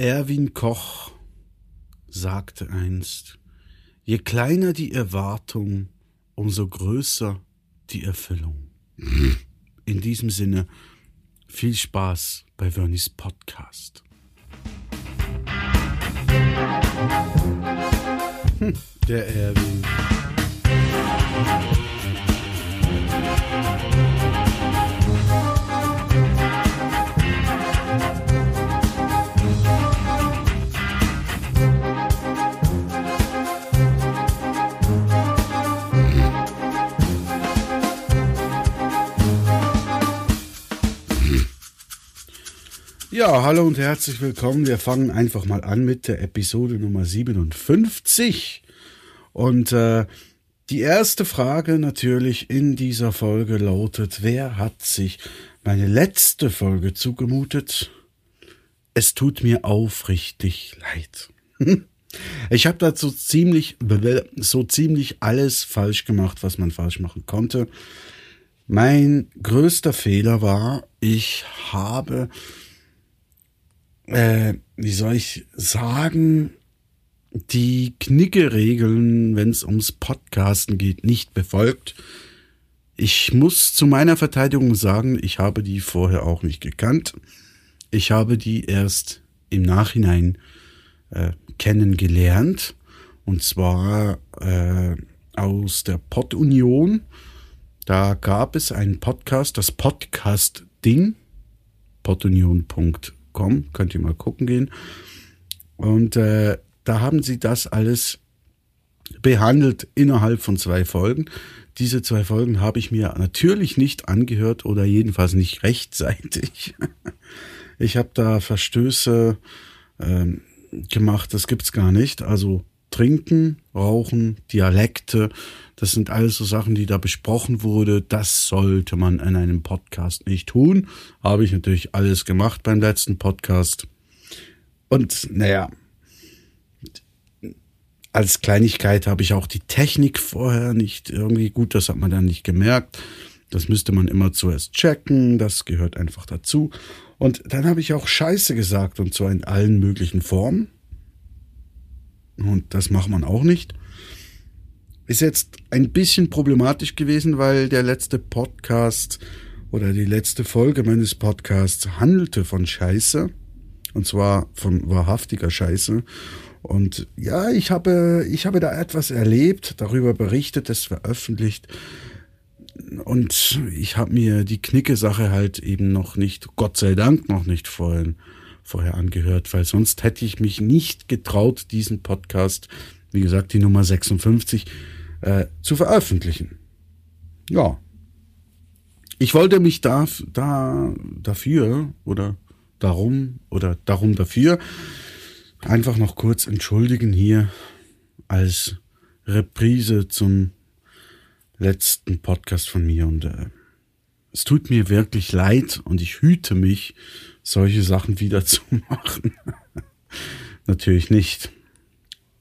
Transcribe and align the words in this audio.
Erwin 0.00 0.54
Koch 0.54 1.10
sagte 2.06 2.70
einst, 2.70 3.40
je 4.04 4.18
kleiner 4.18 4.72
die 4.72 4.92
Erwartung, 4.92 5.88
umso 6.36 6.68
größer 6.68 7.40
die 7.90 8.04
Erfüllung. 8.04 8.70
In 9.86 10.00
diesem 10.00 10.30
Sinne, 10.30 10.68
viel 11.48 11.74
Spaß 11.74 12.44
bei 12.56 12.70
Vernies 12.70 13.10
Podcast. 13.10 14.04
Hm, 18.60 18.74
der 19.08 19.26
Erwin. 19.34 19.82
Ja, 43.10 43.42
hallo 43.42 43.66
und 43.66 43.78
herzlich 43.78 44.20
willkommen. 44.20 44.66
Wir 44.66 44.76
fangen 44.76 45.10
einfach 45.10 45.46
mal 45.46 45.64
an 45.64 45.82
mit 45.82 46.08
der 46.08 46.20
Episode 46.20 46.74
Nummer 46.74 47.06
57. 47.06 48.62
Und 49.32 49.72
äh, 49.72 50.04
die 50.68 50.80
erste 50.80 51.24
Frage 51.24 51.78
natürlich 51.78 52.50
in 52.50 52.76
dieser 52.76 53.12
Folge 53.12 53.56
lautet, 53.56 54.22
wer 54.22 54.58
hat 54.58 54.82
sich 54.82 55.20
meine 55.64 55.86
letzte 55.86 56.50
Folge 56.50 56.92
zugemutet? 56.92 57.90
Es 58.92 59.14
tut 59.14 59.42
mir 59.42 59.64
aufrichtig 59.64 60.76
leid. 60.80 61.30
Ich 62.48 62.66
habe 62.66 62.78
dazu 62.78 63.10
ziemlich, 63.10 63.76
so 64.36 64.64
ziemlich 64.64 65.18
alles 65.20 65.62
falsch 65.62 66.06
gemacht, 66.06 66.42
was 66.42 66.56
man 66.56 66.70
falsch 66.70 67.00
machen 67.00 67.26
konnte. 67.26 67.68
Mein 68.66 69.28
größter 69.42 69.92
Fehler 69.92 70.40
war, 70.40 70.86
ich 71.00 71.44
habe 71.70 72.30
äh, 74.08 74.54
wie 74.76 74.92
soll 74.92 75.14
ich 75.14 75.46
sagen, 75.54 76.50
die 77.30 77.94
Knicke-Regeln, 77.98 79.36
wenn 79.36 79.50
es 79.50 79.64
ums 79.64 79.92
Podcasten 79.92 80.78
geht, 80.78 81.04
nicht 81.04 81.34
befolgt. 81.34 81.94
Ich 82.96 83.32
muss 83.32 83.74
zu 83.74 83.86
meiner 83.86 84.16
Verteidigung 84.16 84.74
sagen, 84.74 85.18
ich 85.22 85.38
habe 85.38 85.62
die 85.62 85.80
vorher 85.80 86.24
auch 86.24 86.42
nicht 86.42 86.60
gekannt. 86.60 87.12
Ich 87.90 88.10
habe 88.10 88.38
die 88.38 88.64
erst 88.64 89.22
im 89.50 89.62
Nachhinein 89.62 90.38
äh, 91.10 91.32
kennengelernt. 91.58 92.74
Und 93.24 93.42
zwar 93.42 94.18
äh, 94.40 94.96
aus 95.34 95.84
der 95.84 95.98
Pod-Union. 95.98 97.02
Da 97.84 98.14
gab 98.14 98.56
es 98.56 98.72
einen 98.72 99.00
Podcast, 99.00 99.58
das 99.58 99.70
Podcast-Ding, 99.70 101.14
podunion.com 102.02 103.17
com, 103.32 103.72
könnt 103.72 103.94
ihr 103.94 104.00
mal 104.00 104.14
gucken 104.14 104.46
gehen. 104.46 104.70
Und 105.76 106.16
äh, 106.16 106.58
da 106.84 107.00
haben 107.00 107.22
sie 107.22 107.38
das 107.38 107.66
alles 107.66 108.18
behandelt 109.22 109.88
innerhalb 109.94 110.40
von 110.40 110.56
zwei 110.56 110.84
Folgen. 110.84 111.26
Diese 111.78 112.02
zwei 112.02 112.24
Folgen 112.24 112.60
habe 112.60 112.78
ich 112.78 112.90
mir 112.90 113.14
natürlich 113.18 113.76
nicht 113.76 114.08
angehört 114.08 114.64
oder 114.64 114.84
jedenfalls 114.84 115.34
nicht 115.34 115.62
rechtzeitig. 115.62 116.74
Ich 117.78 117.96
habe 117.96 118.10
da 118.14 118.40
Verstöße 118.40 119.38
ähm, 120.00 120.42
gemacht, 120.90 121.32
das 121.32 121.46
gibt's 121.46 121.72
gar 121.72 121.92
nicht. 121.92 122.22
Also 122.22 122.64
Trinken, 122.90 123.58
Rauchen, 123.74 124.38
Dialekte, 124.52 125.30
das 125.76 125.92
sind 125.92 126.10
alles 126.10 126.36
so 126.36 126.44
Sachen, 126.44 126.74
die 126.74 126.86
da 126.86 126.98
besprochen 126.98 127.62
wurde. 127.62 128.02
Das 128.02 128.48
sollte 128.48 128.96
man 128.96 129.20
in 129.20 129.36
einem 129.36 129.62
Podcast 129.62 130.26
nicht 130.26 130.48
tun. 130.48 130.88
Habe 131.22 131.44
ich 131.44 131.52
natürlich 131.52 131.94
alles 131.94 132.24
gemacht 132.24 132.64
beim 132.64 132.80
letzten 132.80 133.16
Podcast. 133.16 133.86
Und 134.88 135.28
naja, 135.30 135.70
als 138.12 138.40
Kleinigkeit 138.40 139.06
habe 139.06 139.22
ich 139.22 139.34
auch 139.34 139.46
die 139.46 139.60
Technik 139.60 140.18
vorher 140.18 140.74
nicht 140.74 141.10
irgendwie 141.10 141.50
gut, 141.50 141.76
das 141.76 141.88
hat 141.88 141.96
man 141.96 142.10
dann 142.10 142.24
nicht 142.24 142.42
gemerkt. 142.42 142.98
Das 143.50 143.68
müsste 143.68 143.92
man 143.92 144.08
immer 144.08 144.32
zuerst 144.32 144.72
checken, 144.72 145.38
das 145.38 145.64
gehört 145.64 145.96
einfach 145.96 146.26
dazu. 146.26 146.70
Und 147.18 147.42
dann 147.46 147.66
habe 147.66 147.80
ich 147.80 147.92
auch 147.92 148.08
Scheiße 148.08 148.56
gesagt 148.56 148.98
und 148.98 149.14
zwar 149.14 149.30
in 149.30 149.44
allen 149.44 149.78
möglichen 149.78 150.22
Formen. 150.22 150.68
Und 152.38 152.72
das 152.74 152.90
macht 152.90 153.08
man 153.08 153.24
auch 153.24 153.42
nicht. 153.42 153.74
Ist 155.06 155.20
jetzt 155.20 155.56
ein 155.70 155.90
bisschen 155.90 156.30
problematisch 156.30 156.94
gewesen, 156.94 157.38
weil 157.38 157.68
der 157.68 157.82
letzte 157.82 158.18
Podcast 158.18 159.18
oder 159.70 159.92
die 159.92 160.04
letzte 160.04 160.44
Folge 160.44 160.82
meines 160.82 161.14
Podcasts 161.14 161.98
handelte 161.98 162.44
von 162.44 162.66
Scheiße. 162.66 163.30
Und 163.94 164.06
zwar 164.06 164.48
von 164.54 164.88
wahrhaftiger 164.88 165.50
Scheiße. 165.50 166.04
Und 166.62 167.08
ja, 167.16 167.50
ich 167.50 167.70
habe, 167.70 168.26
ich 168.30 168.46
habe 168.46 168.60
da 168.60 168.78
etwas 168.78 169.10
erlebt, 169.10 169.74
darüber 169.78 170.14
berichtet, 170.14 170.68
es 170.70 170.84
veröffentlicht. 170.84 171.68
Und 173.04 173.60
ich 173.74 173.96
habe 173.96 174.12
mir 174.12 174.44
die 174.44 174.60
Knicke-Sache 174.60 175.30
halt 175.30 175.58
eben 175.58 175.92
noch 175.92 176.16
nicht, 176.16 176.48
Gott 176.56 176.76
sei 176.76 176.94
Dank 176.94 177.28
noch 177.28 177.44
nicht 177.46 177.66
vorhin, 177.68 178.16
vorher 178.68 178.94
angehört, 178.94 179.52
weil 179.54 179.64
sonst 179.64 180.02
hätte 180.02 180.24
ich 180.26 180.40
mich 180.40 180.60
nicht 180.60 181.08
getraut, 181.08 181.68
diesen 181.70 182.02
Podcast, 182.02 182.68
wie 183.10 183.22
gesagt, 183.22 183.54
die 183.54 183.58
Nummer 183.58 183.82
56, 183.82 184.66
äh, 185.22 185.46
zu 185.62 185.74
veröffentlichen. 185.74 186.58
Ja. 187.48 187.80
Ich 189.18 189.34
wollte 189.34 189.58
mich 189.58 189.80
da, 189.80 190.06
da 190.32 190.94
dafür 191.20 191.92
oder 192.04 192.36
darum 192.78 193.40
oder 193.50 193.76
darum 193.86 194.14
dafür 194.14 194.58
einfach 195.62 195.96
noch 195.96 196.14
kurz 196.14 196.46
entschuldigen 196.46 197.12
hier 197.12 197.50
als 198.28 198.76
Reprise 199.26 200.08
zum 200.08 200.50
letzten 201.56 202.20
Podcast 202.20 202.68
von 202.68 202.86
mir 202.86 203.08
und 203.08 203.24
äh, 203.24 203.46
es 204.30 204.44
tut 204.44 204.70
mir 204.70 204.88
wirklich 204.88 205.32
leid 205.32 205.80
und 205.84 206.00
ich 206.00 206.20
hüte 206.20 206.54
mich, 206.54 206.94
solche 207.50 207.82
Sachen 207.82 208.20
wieder 208.20 208.44
zu 208.44 208.62
machen. 208.88 209.34
Natürlich 210.66 211.10
nicht. 211.10 211.50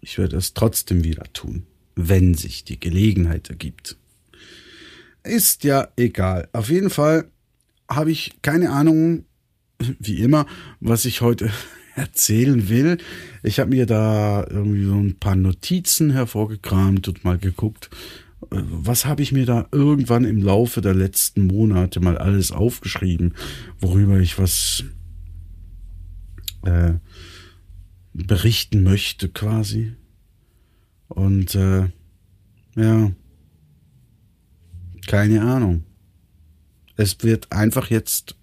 Ich 0.01 0.17
werde 0.17 0.37
es 0.37 0.53
trotzdem 0.53 1.03
wieder 1.03 1.23
tun 1.33 1.65
wenn 1.97 2.35
sich 2.35 2.63
die 2.63 2.79
Gelegenheit 2.79 3.49
ergibt. 3.49 3.97
Ist 5.23 5.63
ja 5.63 5.89
egal. 5.97 6.47
Auf 6.53 6.69
jeden 6.69 6.89
Fall 6.89 7.25
habe 7.89 8.11
ich 8.11 8.35
keine 8.41 8.69
Ahnung, 8.69 9.25
wie 9.99 10.19
immer, 10.21 10.45
was 10.79 11.05
ich 11.05 11.21
heute 11.21 11.49
erzählen 11.95 12.69
will. 12.69 12.99
Ich 13.43 13.59
habe 13.59 13.71
mir 13.71 13.85
da 13.85 14.45
irgendwie 14.49 14.85
so 14.85 14.95
ein 14.95 15.17
paar 15.19 15.35
Notizen 15.35 16.11
hervorgekramt 16.11 17.07
und 17.07 17.23
mal 17.23 17.37
geguckt, 17.37 17.89
äh, 18.51 18.61
was 18.61 19.05
habe 19.05 19.23
ich 19.23 19.31
mir 19.31 19.45
da 19.45 19.67
irgendwann 19.71 20.23
im 20.23 20.41
Laufe 20.41 20.81
der 20.81 20.93
letzten 20.93 21.47
Monate 21.47 21.99
mal 21.99 22.17
alles 22.17 22.51
aufgeschrieben, 22.51 23.33
worüber 23.79 24.19
ich 24.19 24.37
was 24.37 24.83
äh, 26.67 26.99
berichten 28.13 28.83
möchte 28.83 29.29
quasi. 29.29 29.93
Und 31.07 31.55
äh, 31.55 31.89
ja, 32.75 33.11
keine 35.07 35.41
Ahnung. 35.41 35.83
Es 36.95 37.17
wird 37.23 37.51
einfach 37.51 37.89
jetzt 37.89 38.35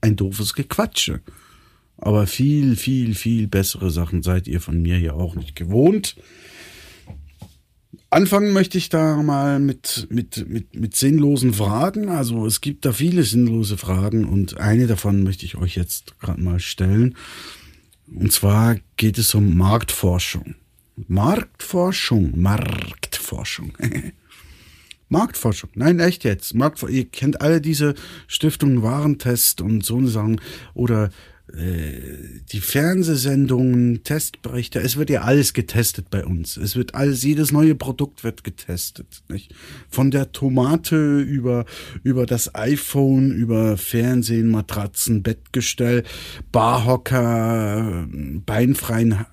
ein 0.00 0.16
doofes 0.16 0.54
Gequatsche. 0.54 1.20
Aber 1.96 2.26
viel, 2.26 2.76
viel, 2.76 3.14
viel 3.14 3.46
bessere 3.46 3.90
Sachen 3.90 4.22
seid 4.22 4.48
ihr 4.48 4.60
von 4.60 4.82
mir 4.82 4.98
ja 4.98 5.12
auch 5.12 5.34
nicht 5.34 5.56
gewohnt. 5.56 6.16
Anfangen 8.10 8.52
möchte 8.52 8.76
ich 8.76 8.88
da 8.88 9.22
mal 9.22 9.58
mit, 9.58 10.08
mit, 10.10 10.46
mit, 10.48 10.74
mit 10.74 10.96
sinnlosen 10.96 11.54
Fragen. 11.54 12.08
Also 12.08 12.44
es 12.44 12.60
gibt 12.60 12.84
da 12.84 12.92
viele 12.92 13.22
sinnlose 13.22 13.78
Fragen 13.78 14.26
und 14.26 14.58
eine 14.58 14.86
davon 14.86 15.22
möchte 15.22 15.46
ich 15.46 15.56
euch 15.56 15.76
jetzt 15.76 16.18
gerade 16.18 16.42
mal 16.42 16.60
stellen. 16.60 17.16
Und 18.14 18.32
zwar 18.32 18.76
geht 18.96 19.18
es 19.18 19.34
um 19.34 19.56
Marktforschung. 19.56 20.54
Marktforschung, 21.08 22.40
Marktforschung. 22.40 23.72
Marktforschung. 25.08 25.70
Nein, 25.74 26.00
echt 26.00 26.24
jetzt. 26.24 26.54
Marktforschung. 26.54 26.96
Ihr 26.96 27.04
kennt 27.06 27.40
alle 27.40 27.60
diese 27.60 27.94
Stiftungen 28.26 28.82
Warentest 28.82 29.60
und 29.60 29.84
so 29.84 29.98
eine 29.98 30.08
Sachen 30.08 30.40
oder 30.74 31.10
die 31.54 32.60
Fernsehsendungen, 32.60 34.02
Testberichte, 34.04 34.80
es 34.80 34.96
wird 34.96 35.10
ja 35.10 35.20
alles 35.22 35.52
getestet 35.52 36.08
bei 36.08 36.24
uns. 36.24 36.56
Es 36.56 36.76
wird 36.76 36.94
alles, 36.94 37.22
jedes 37.22 37.52
neue 37.52 37.74
Produkt 37.74 38.24
wird 38.24 38.42
getestet. 38.42 39.22
Nicht? 39.28 39.54
Von 39.90 40.10
der 40.10 40.32
Tomate 40.32 41.20
über, 41.20 41.66
über 42.02 42.24
das 42.24 42.54
iPhone, 42.54 43.32
über 43.32 43.76
Fernsehen, 43.76 44.50
Matratzen, 44.50 45.22
Bettgestell, 45.22 46.04
Barhocker, 46.52 48.08
Beinfreien, 48.46 49.26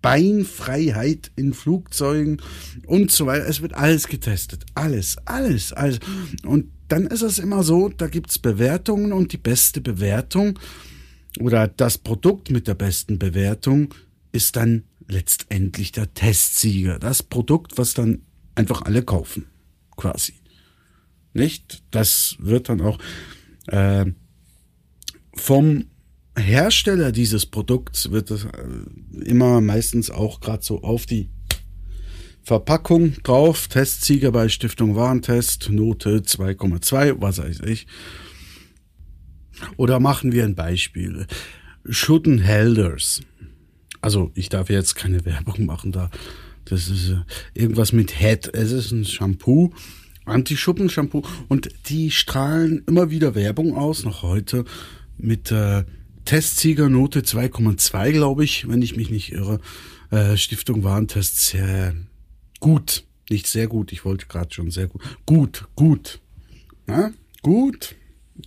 Beinfreiheit 0.00 1.30
in 1.36 1.52
Flugzeugen 1.52 2.40
und 2.86 3.10
so 3.10 3.26
weiter. 3.26 3.46
Es 3.46 3.60
wird 3.60 3.74
alles 3.74 4.08
getestet. 4.08 4.64
Alles, 4.74 5.18
alles, 5.26 5.74
alles. 5.74 6.00
Und 6.44 6.70
dann 6.88 7.06
ist 7.06 7.22
es 7.22 7.38
immer 7.38 7.62
so, 7.62 7.90
da 7.90 8.06
gibt 8.06 8.30
es 8.30 8.38
Bewertungen 8.38 9.12
und 9.12 9.32
die 9.34 9.38
beste 9.38 9.82
Bewertung 9.82 10.58
oder 11.40 11.68
das 11.68 11.98
Produkt 11.98 12.50
mit 12.50 12.66
der 12.66 12.74
besten 12.74 13.18
Bewertung 13.18 13.94
ist 14.32 14.56
dann 14.56 14.84
letztendlich 15.06 15.92
der 15.92 16.12
Testsieger. 16.14 16.98
Das 16.98 17.22
Produkt, 17.22 17.78
was 17.78 17.94
dann 17.94 18.22
einfach 18.54 18.82
alle 18.82 19.02
kaufen, 19.02 19.46
quasi. 19.96 20.34
Nicht? 21.32 21.82
Das 21.90 22.36
wird 22.40 22.68
dann 22.68 22.80
auch 22.80 22.98
äh, 23.66 24.06
vom 25.34 25.84
Hersteller 26.36 27.12
dieses 27.12 27.46
Produkts 27.46 28.10
wird 28.10 28.30
es 28.30 28.44
äh, 28.44 29.24
immer 29.24 29.60
meistens 29.60 30.10
auch 30.10 30.40
gerade 30.40 30.62
so 30.62 30.82
auf 30.82 31.06
die 31.06 31.30
Verpackung 32.42 33.14
drauf. 33.22 33.68
Testsieger 33.68 34.32
bei 34.32 34.48
Stiftung 34.48 34.94
Warentest, 34.94 35.68
Note 35.70 36.20
2,2, 36.20 37.16
was 37.20 37.38
weiß 37.38 37.60
ich. 37.66 37.86
Oder 39.76 40.00
machen 40.00 40.32
wir 40.32 40.44
ein 40.44 40.54
Beispiel. 40.54 41.26
Schuttenhelders. 41.88 43.20
Also 44.00 44.30
ich 44.34 44.48
darf 44.48 44.70
jetzt 44.70 44.94
keine 44.94 45.24
Werbung 45.24 45.66
machen 45.66 45.92
da. 45.92 46.10
Das 46.64 46.88
ist 46.88 47.10
äh, 47.10 47.16
irgendwas 47.54 47.92
mit 47.92 48.20
Head. 48.20 48.50
Es 48.54 48.72
ist 48.72 48.92
ein 48.92 49.04
Shampoo, 49.04 49.72
Anti-Schuppen-Shampoo. 50.26 51.22
Und 51.48 51.70
die 51.88 52.10
strahlen 52.10 52.82
immer 52.86 53.10
wieder 53.10 53.34
Werbung 53.34 53.76
aus, 53.76 54.04
noch 54.04 54.22
heute, 54.22 54.64
mit 55.16 55.50
äh, 55.50 55.84
Testsiegernote 56.24 57.20
2,2, 57.20 58.12
glaube 58.12 58.44
ich, 58.44 58.68
wenn 58.68 58.82
ich 58.82 58.96
mich 58.96 59.10
nicht 59.10 59.32
irre. 59.32 59.60
Äh, 60.10 60.36
Stiftung 60.36 60.84
Warentest 60.84 61.40
sehr 61.40 61.94
gut. 62.60 63.04
Nicht 63.30 63.46
sehr 63.46 63.66
gut, 63.66 63.92
ich 63.92 64.04
wollte 64.04 64.26
gerade 64.26 64.52
schon 64.54 64.70
sehr 64.70 64.88
gut. 64.88 65.02
Gut, 65.26 65.66
gut. 65.74 66.20
Na, 66.86 67.12
gut. 67.42 67.94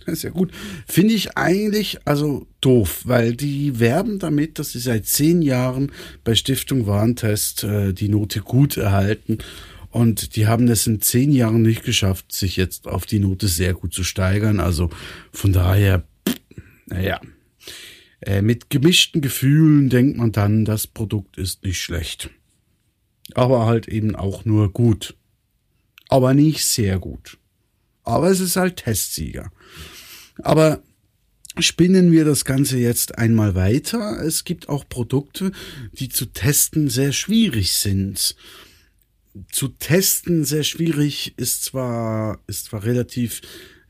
Das 0.04 0.14
ist 0.14 0.22
ja 0.22 0.30
gut. 0.30 0.52
Finde 0.86 1.14
ich 1.14 1.36
eigentlich 1.36 1.98
also 2.06 2.46
doof, 2.60 3.02
weil 3.04 3.34
die 3.34 3.78
werben 3.78 4.18
damit, 4.18 4.58
dass 4.58 4.72
sie 4.72 4.78
seit 4.78 5.06
zehn 5.06 5.42
Jahren 5.42 5.92
bei 6.24 6.34
Stiftung 6.34 6.86
Warentest 6.86 7.64
äh, 7.64 7.92
die 7.92 8.08
Note 8.08 8.40
gut 8.40 8.76
erhalten. 8.76 9.38
Und 9.90 10.36
die 10.36 10.46
haben 10.46 10.68
es 10.68 10.86
in 10.86 11.02
zehn 11.02 11.32
Jahren 11.32 11.62
nicht 11.62 11.84
geschafft, 11.84 12.32
sich 12.32 12.56
jetzt 12.56 12.88
auf 12.88 13.04
die 13.04 13.18
Note 13.18 13.46
sehr 13.46 13.74
gut 13.74 13.92
zu 13.92 14.04
steigern. 14.04 14.58
Also 14.58 14.88
von 15.32 15.52
daher, 15.52 16.04
naja, 16.86 17.20
äh, 18.22 18.40
mit 18.40 18.70
gemischten 18.70 19.20
Gefühlen 19.20 19.90
denkt 19.90 20.16
man 20.16 20.32
dann, 20.32 20.64
das 20.64 20.86
Produkt 20.86 21.36
ist 21.36 21.62
nicht 21.64 21.80
schlecht. 21.80 22.30
Aber 23.34 23.66
halt 23.66 23.86
eben 23.86 24.16
auch 24.16 24.44
nur 24.44 24.72
gut. 24.72 25.14
Aber 26.08 26.32
nicht 26.32 26.64
sehr 26.64 26.98
gut. 26.98 27.38
Aber 28.04 28.30
es 28.30 28.40
ist 28.40 28.56
halt 28.56 28.76
Testsieger. 28.76 29.50
Aber 30.42 30.82
spinnen 31.58 32.12
wir 32.12 32.24
das 32.24 32.44
Ganze 32.44 32.78
jetzt 32.78 33.18
einmal 33.18 33.54
weiter. 33.54 34.22
Es 34.24 34.44
gibt 34.44 34.68
auch 34.68 34.88
Produkte, 34.88 35.52
die 35.92 36.08
zu 36.08 36.26
testen 36.26 36.88
sehr 36.88 37.12
schwierig 37.12 37.74
sind. 37.74 38.36
Zu 39.50 39.68
testen 39.68 40.44
sehr 40.44 40.62
schwierig 40.62 41.34
ist 41.36 41.64
zwar, 41.64 42.38
ist 42.46 42.66
zwar 42.66 42.84
relativ, 42.84 43.40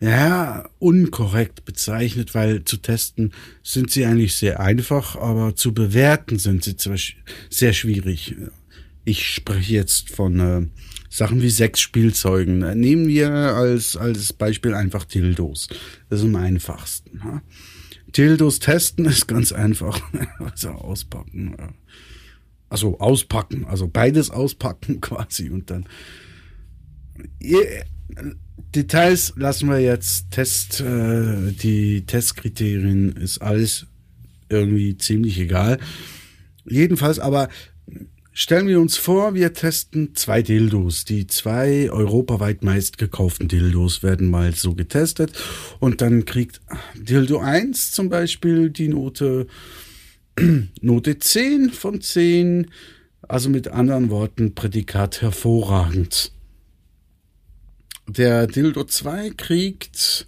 ja, 0.00 0.68
unkorrekt 0.78 1.64
bezeichnet, 1.64 2.34
weil 2.34 2.64
zu 2.64 2.76
testen 2.76 3.32
sind 3.62 3.90
sie 3.90 4.04
eigentlich 4.04 4.34
sehr 4.34 4.60
einfach, 4.60 5.16
aber 5.16 5.54
zu 5.54 5.72
bewerten 5.72 6.38
sind 6.38 6.64
sie 6.64 6.76
zwar 6.76 6.96
sehr 7.50 7.72
schwierig. 7.72 8.36
Ich 9.04 9.26
spreche 9.28 9.74
jetzt 9.74 10.10
von 10.10 10.40
äh, 10.40 10.66
Sachen 11.12 11.42
wie 11.42 11.50
Sexspielzeugen. 11.50 12.60
Nehmen 12.80 13.06
wir 13.06 13.30
als, 13.30 13.98
als 13.98 14.32
Beispiel 14.32 14.72
einfach 14.72 15.04
Tildos. 15.04 15.68
Das 16.08 16.20
ist 16.20 16.24
am 16.24 16.36
einfachsten. 16.36 17.22
Ha? 17.22 17.42
Tildos 18.12 18.60
testen 18.60 19.04
ist 19.04 19.28
ganz 19.28 19.52
einfach. 19.52 20.00
also 20.38 20.70
auspacken. 20.70 21.54
Also 22.70 22.98
auspacken, 22.98 23.66
also 23.66 23.88
beides 23.88 24.30
auspacken 24.30 25.00
quasi 25.02 25.50
und 25.50 25.70
dann. 25.70 25.84
Details 28.74 29.34
lassen 29.36 29.68
wir 29.68 29.80
jetzt. 29.80 30.30
Test, 30.30 30.80
äh, 30.80 31.52
die 31.52 32.06
Testkriterien 32.06 33.12
ist 33.16 33.42
alles 33.42 33.86
irgendwie 34.48 34.96
ziemlich 34.96 35.38
egal. 35.38 35.78
Jedenfalls 36.64 37.18
aber 37.18 37.50
Stellen 38.34 38.66
wir 38.66 38.80
uns 38.80 38.96
vor, 38.96 39.34
wir 39.34 39.52
testen 39.52 40.14
zwei 40.14 40.40
Dildos. 40.40 41.04
Die 41.04 41.26
zwei 41.26 41.90
europaweit 41.90 42.62
meist 42.62 42.96
gekauften 42.96 43.46
Dildos 43.46 44.02
werden 44.02 44.30
mal 44.30 44.54
so 44.54 44.74
getestet. 44.74 45.32
Und 45.80 46.00
dann 46.00 46.24
kriegt 46.24 46.62
Dildo 46.94 47.40
1 47.40 47.92
zum 47.92 48.08
Beispiel 48.08 48.70
die 48.70 48.88
Note, 48.88 49.46
Note 50.80 51.18
10 51.18 51.72
von 51.72 52.00
10. 52.00 52.70
Also 53.28 53.50
mit 53.50 53.68
anderen 53.68 54.08
Worten, 54.08 54.54
Prädikat 54.54 55.20
hervorragend. 55.20 56.32
Der 58.08 58.46
Dildo 58.46 58.84
2 58.84 59.30
kriegt 59.36 60.26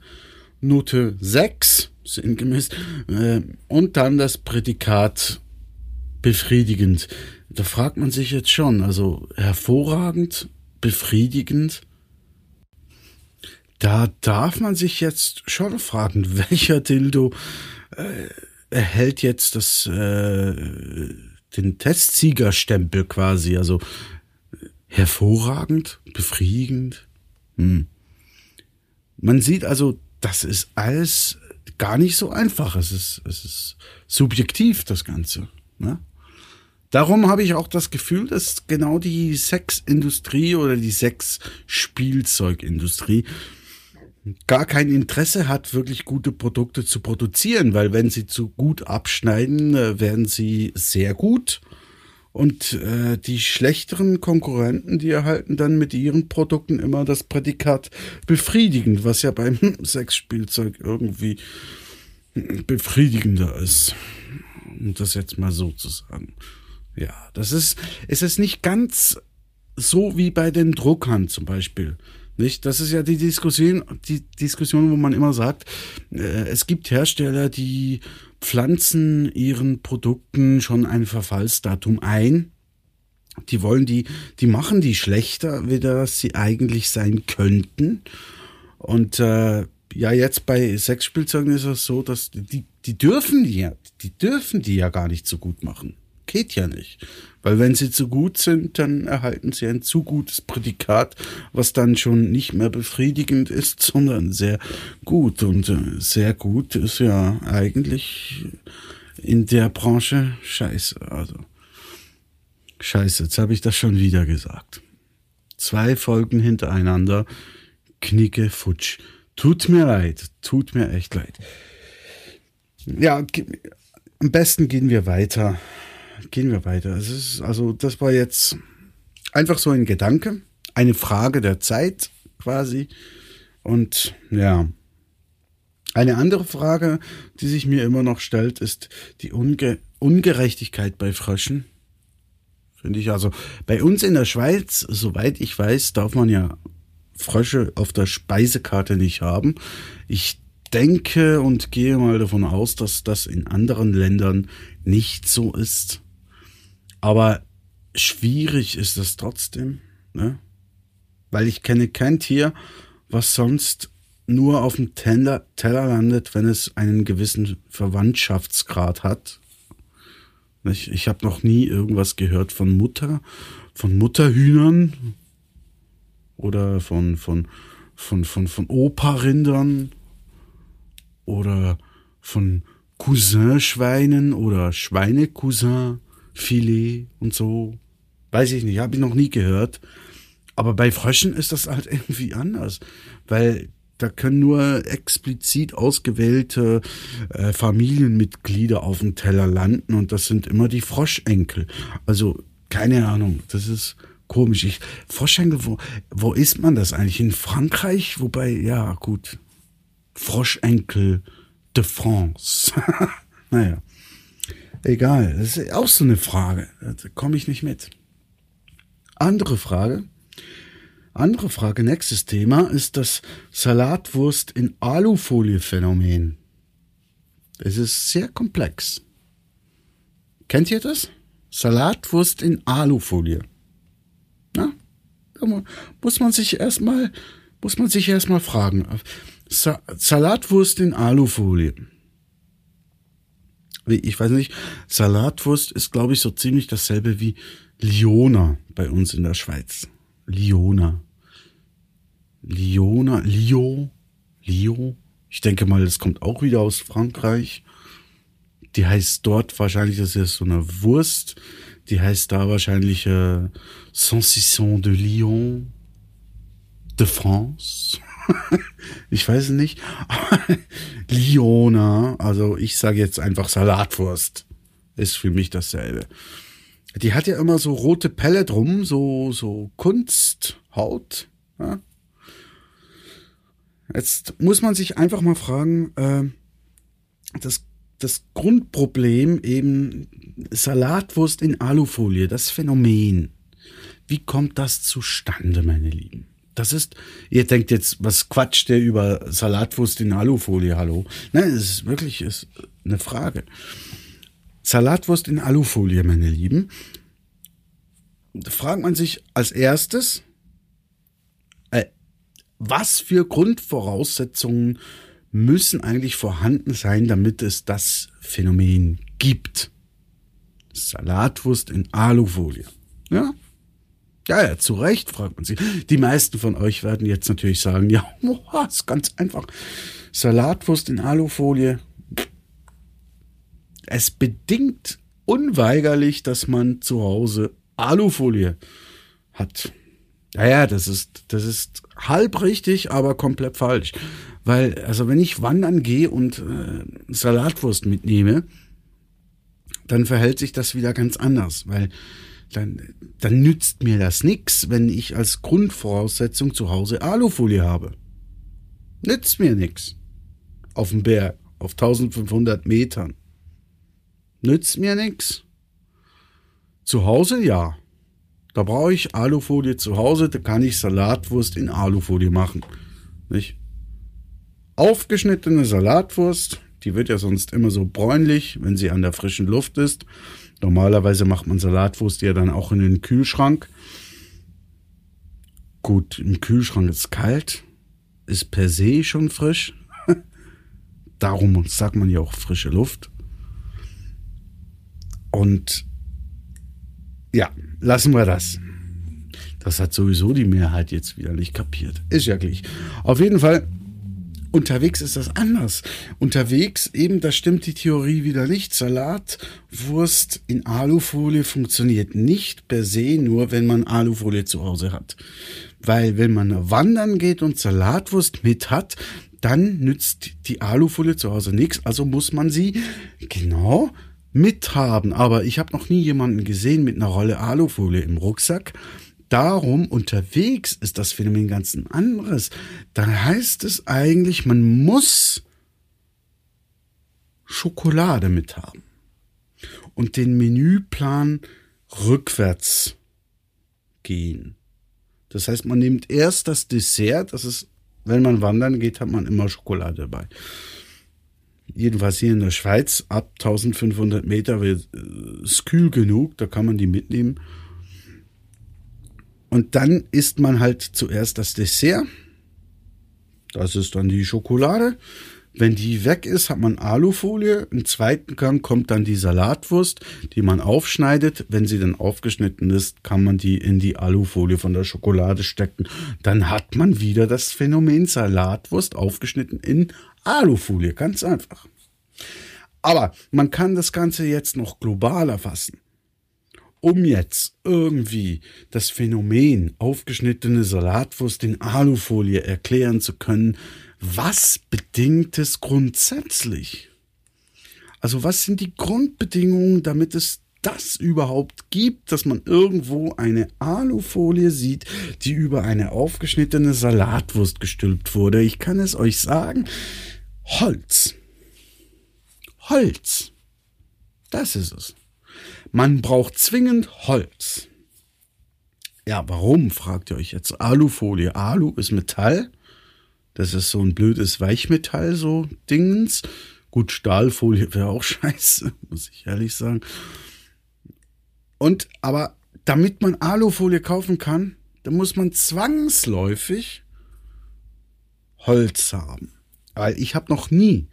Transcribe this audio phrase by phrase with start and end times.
[0.61, 2.69] Note 6, sinngemäß,
[3.09, 5.41] äh, und dann das Prädikat
[6.25, 7.07] befriedigend.
[7.51, 10.49] Da fragt man sich jetzt schon, also hervorragend,
[10.81, 11.83] befriedigend.
[13.79, 17.33] Da darf man sich jetzt schon fragen, welcher Dildo
[17.97, 18.29] äh,
[18.71, 21.15] erhält jetzt das äh,
[21.57, 23.81] den Testsiegerstempel quasi, also
[24.87, 27.07] hervorragend, befriedigend.
[27.59, 27.87] Hm.
[29.19, 31.39] Man sieht also, das ist alles
[31.77, 32.77] gar nicht so einfach.
[32.77, 33.77] Es ist, es ist
[34.07, 35.49] subjektiv, das Ganze.
[35.79, 35.99] Ne?
[36.95, 43.25] Darum habe ich auch das Gefühl, dass genau die Sexindustrie oder die Sexspielzeugindustrie
[44.47, 49.75] gar kein Interesse hat, wirklich gute Produkte zu produzieren, weil wenn sie zu gut abschneiden,
[49.75, 51.61] äh, werden sie sehr gut.
[52.31, 57.91] Und äh, die schlechteren Konkurrenten, die erhalten dann mit ihren Produkten immer das Prädikat
[58.29, 61.39] befriedigend, was ja beim Sexspielzeug irgendwie
[62.35, 63.97] befriedigender ist.
[64.79, 66.35] Um das jetzt mal so zu sagen.
[66.97, 67.77] Ja, das ist,
[68.09, 69.21] es ist nicht ganz
[69.77, 71.97] so wie bei den Druckern zum Beispiel.
[72.37, 72.67] Nicht?
[72.67, 75.65] Das ist ja die Diskussion, die Diskussion, wo man immer sagt,
[76.11, 78.01] äh, es gibt Hersteller, die
[78.41, 82.51] pflanzen ihren Produkten schon ein Verfallsdatum ein.
[83.49, 84.05] Die wollen die,
[84.41, 88.03] die machen die schlechter, wie das sie eigentlich sein könnten.
[88.79, 93.73] Und äh, ja, jetzt bei Sexspielzeugen ist es so, dass die, die dürfen die ja,
[94.03, 95.95] die dürfen die ja gar nicht so gut machen.
[96.27, 97.07] Geht ja nicht.
[97.43, 101.15] Weil wenn sie zu gut sind, dann erhalten sie ein zu gutes Prädikat,
[101.53, 104.59] was dann schon nicht mehr befriedigend ist, sondern sehr
[105.05, 105.43] gut.
[105.43, 108.47] Und äh, sehr gut ist ja eigentlich
[109.19, 110.97] in der Branche scheiße.
[111.11, 111.35] Also
[112.81, 114.81] scheiße, jetzt habe ich das schon wieder gesagt.
[115.59, 117.27] Zwei Folgen hintereinander,
[118.01, 118.99] Knicke, Futsch.
[119.37, 121.39] Tut mir leid, tut mir echt leid.
[122.87, 123.25] Ja,
[124.19, 125.59] am besten gehen wir weiter.
[126.31, 126.97] Gehen wir weiter.
[126.97, 128.57] Ist, also, das war jetzt
[129.33, 130.43] einfach so ein Gedanke,
[130.75, 132.89] eine Frage der Zeit quasi.
[133.63, 134.69] Und ja.
[135.95, 136.99] Eine andere Frage,
[137.41, 138.89] die sich mir immer noch stellt, ist
[139.21, 141.65] die Unge Ungerechtigkeit bei Fröschen.
[142.75, 143.31] Finde ich also.
[143.65, 146.59] Bei uns in der Schweiz, soweit ich weiß, darf man ja
[147.17, 149.55] Frösche auf der Speisekarte nicht haben.
[150.09, 150.41] Ich
[150.75, 154.49] denke und gehe mal davon aus, dass das in anderen Ländern
[154.83, 156.03] nicht so ist.
[157.05, 157.43] Aber
[157.95, 159.83] schwierig ist es trotzdem,
[160.15, 160.39] ne?
[161.31, 162.55] Weil ich kenne kein Tier,
[163.11, 163.91] was sonst
[164.27, 169.39] nur auf dem Teller, Teller landet, wenn es einen gewissen Verwandtschaftsgrad hat.
[170.65, 173.21] Ich, ich habe noch nie irgendwas gehört von Mutter,
[173.75, 174.95] von Mutterhühnern
[176.39, 177.49] oder von, von,
[177.95, 179.93] von, von, von Opa-Rindern
[181.27, 181.77] oder
[182.23, 182.63] von
[182.97, 184.73] Cousin-Schweinen oder
[186.35, 187.79] Schweine-Cousin-Filet und so.
[188.31, 189.81] Weiß ich nicht, habe ich noch nie gehört.
[190.57, 192.81] Aber bei Fröschen ist das halt irgendwie anders,
[193.27, 196.81] weil da können nur explizit ausgewählte
[197.31, 201.69] äh, Familienmitglieder auf dem Teller landen und das sind immer die Froschenkel.
[202.05, 204.65] Also keine Ahnung, das ist komisch.
[204.65, 205.79] Ich, Froschenkel, wo,
[206.11, 207.21] wo ist man das eigentlich?
[207.21, 208.19] In Frankreich?
[208.19, 209.39] Wobei, ja, gut.
[210.15, 211.23] Froschenkel
[211.77, 212.73] de France.
[213.51, 213.81] naja.
[214.85, 216.69] Egal, das ist auch so eine Frage.
[216.81, 217.91] Da komme ich nicht mit.
[219.17, 220.05] Andere Frage.
[221.15, 226.37] Andere Frage, nächstes Thema, ist das Salatwurst in Alufolie-Phänomen.
[227.59, 229.01] Es ist sehr komplex.
[230.49, 231.09] Kennt ihr das?
[231.51, 233.39] Salatwurst in Alufolie.
[234.55, 234.73] Na,
[236.03, 237.11] muss man sich erstmal,
[237.63, 238.87] muss man sich erstmal fragen.
[239.49, 241.75] Sa Salatwurst in Alufolie.
[243.87, 244.53] Ich weiß nicht,
[244.89, 247.35] Salatwurst ist, glaube ich, so ziemlich dasselbe wie
[247.81, 249.89] Liona bei uns in der Schweiz.
[250.27, 251.01] Liona.
[252.43, 253.91] Liona, Lio,
[254.43, 254.97] Lio.
[255.29, 257.65] Ich denke mal, das kommt auch wieder aus Frankreich.
[258.77, 261.37] Die heißt dort wahrscheinlich, das ist so eine Wurst.
[261.89, 263.49] Die heißt da wahrscheinlich äh,
[263.93, 265.73] Saucisson de Lyon
[266.99, 267.99] de France.
[269.11, 269.81] ich weiß es nicht.
[271.11, 274.47] Liona, also ich sage jetzt einfach Salatwurst.
[274.97, 276.07] Ist für mich dasselbe.
[276.97, 281.29] Die hat ja immer so rote Pelle drum, so, so Kunsthaut.
[281.59, 281.81] Ja?
[283.93, 286.25] Jetzt muss man sich einfach mal fragen, äh,
[287.41, 287.65] das,
[287.99, 290.09] das Grundproblem eben
[290.51, 293.33] Salatwurst in Alufolie, das Phänomen.
[294.07, 296.34] Wie kommt das zustande, meine Lieben?
[296.55, 296.95] Das ist,
[297.31, 301.05] ihr denkt jetzt, was quatscht der über Salatwurst in Alufolie, hallo?
[301.33, 302.47] Nein, es ist wirklich ist
[302.85, 303.45] eine Frage.
[304.63, 306.71] Salatwurst in Alufolie, meine Lieben.
[308.33, 310.23] Da fragt man sich als erstes,
[311.71, 311.87] äh,
[312.59, 314.79] was für Grundvoraussetzungen
[315.31, 319.73] müssen eigentlich vorhanden sein, damit es das Phänomen gibt.
[320.73, 322.65] Salatwurst in Alufolie.
[323.11, 323.35] Ja?
[324.27, 325.59] Ja, ja, zu Recht, fragt man sich.
[325.91, 329.47] Die meisten von euch werden jetzt natürlich sagen, ja, oh, ist ganz einfach.
[330.13, 331.81] Salatwurst in Alufolie,
[333.87, 338.57] es bedingt unweigerlich, dass man zu Hause Alufolie
[339.33, 339.73] hat.
[340.35, 343.93] Naja, das ist, das ist halb richtig, aber komplett falsch.
[344.45, 348.45] Weil, also wenn ich wandern gehe und äh, Salatwurst mitnehme,
[349.87, 351.89] dann verhält sich das wieder ganz anders, weil
[352.53, 357.93] dann, dann nützt mir das nix, wenn ich als Grundvoraussetzung zu Hause Alufolie habe.
[359.07, 359.97] Nützt mir nix.
[360.75, 363.15] Auf dem Berg, auf 1500 Metern.
[364.43, 365.45] Nützt mir nix.
[366.85, 367.77] Zu Hause ja.
[368.55, 372.65] Da brauche ich Alufolie zu Hause, da kann ich Salatwurst in Alufolie machen.
[373.29, 373.57] Nicht?
[374.77, 379.79] Aufgeschnittene Salatwurst, die wird ja sonst immer so bräunlich, wenn sie an der frischen Luft
[379.79, 380.07] ist.
[380.65, 383.69] Normalerweise macht man Salatwurst ja dann auch in den Kühlschrank.
[385.83, 387.65] Gut, im Kühlschrank ist kalt,
[388.25, 389.75] ist per se schon frisch.
[391.19, 393.11] Darum sagt man ja auch frische Luft.
[395.33, 395.85] Und
[397.35, 398.59] ja, lassen wir das.
[399.59, 402.03] Das hat sowieso die Mehrheit jetzt wieder nicht kapiert.
[402.09, 402.63] Ist ja gleich.
[403.03, 403.69] Auf jeden Fall,
[404.55, 405.83] unterwegs ist das anders.
[406.21, 408.73] Unterwegs eben, da stimmt die Theorie wieder nicht.
[408.73, 415.17] Salatwurst in Alufolie funktioniert nicht per se, nur wenn man Alufolie zu Hause hat.
[415.81, 418.95] Weil wenn man wandern geht und Salatwurst mit hat,
[419.41, 421.85] dann nützt die Alufolie zu Hause nichts.
[421.85, 422.81] Also muss man sie
[423.29, 423.91] genau
[424.33, 428.73] mithaben, aber ich habe noch nie jemanden gesehen mit einer Rolle Alufolie im Rucksack.
[429.29, 432.51] Darum unterwegs ist das Phänomen ganz ein anderes.
[432.93, 435.43] Da heißt es eigentlich, man muss
[437.45, 438.83] Schokolade mithaben
[439.95, 441.41] und den Menüplan
[442.07, 442.97] rückwärts
[444.03, 444.57] gehen.
[445.29, 447.69] Das heißt, man nimmt erst das Dessert, das ist,
[448.05, 450.29] wenn man wandern geht, hat man immer Schokolade dabei.
[451.75, 454.89] Jedenfalls hier in der Schweiz, ab 1500 Meter wird
[455.43, 457.41] es äh, kühl genug, da kann man die mitnehmen.
[459.55, 462.09] Und dann isst man halt zuerst das Dessert.
[463.53, 464.97] Das ist dann die Schokolade.
[465.53, 467.69] Wenn die weg ist, hat man Alufolie.
[467.71, 470.01] Im zweiten Gang kommt dann die Salatwurst,
[470.33, 471.47] die man aufschneidet.
[471.51, 475.85] Wenn sie dann aufgeschnitten ist, kann man die in die Alufolie von der Schokolade stecken.
[476.25, 479.93] Dann hat man wieder das Phänomen Salatwurst aufgeschnitten in
[480.25, 480.95] Alufolie.
[480.95, 481.69] Ganz einfach.
[482.83, 485.79] Aber man kann das Ganze jetzt noch globaler fassen.
[486.85, 493.57] Um jetzt irgendwie das Phänomen aufgeschnittene Salatwurst in Alufolie erklären zu können,
[494.01, 496.91] was bedingt es grundsätzlich?
[498.01, 504.51] Also was sind die Grundbedingungen, damit es das überhaupt gibt, dass man irgendwo eine Alufolie
[504.51, 504.85] sieht,
[505.23, 508.43] die über eine aufgeschnittene Salatwurst gestülpt wurde.
[508.43, 509.65] Ich kann es euch sagen.
[510.45, 511.15] Holz.
[512.59, 513.33] Holz.
[514.31, 514.95] Das ist es.
[515.77, 517.67] Man braucht zwingend Holz.
[519.09, 520.61] Ja, warum, fragt ihr euch jetzt.
[520.61, 521.35] Alufolie.
[521.35, 522.53] Alu ist Metall.
[523.35, 526.23] Das ist so ein blödes Weichmetall, so Dingens.
[526.71, 529.81] Gut, Stahlfolie wäre auch scheiße, muss ich ehrlich sagen.
[531.59, 536.85] Und, aber damit man Alufolie kaufen kann, dann muss man zwangsläufig
[538.39, 539.33] Holz haben.
[539.75, 540.87] Weil ich habe noch nie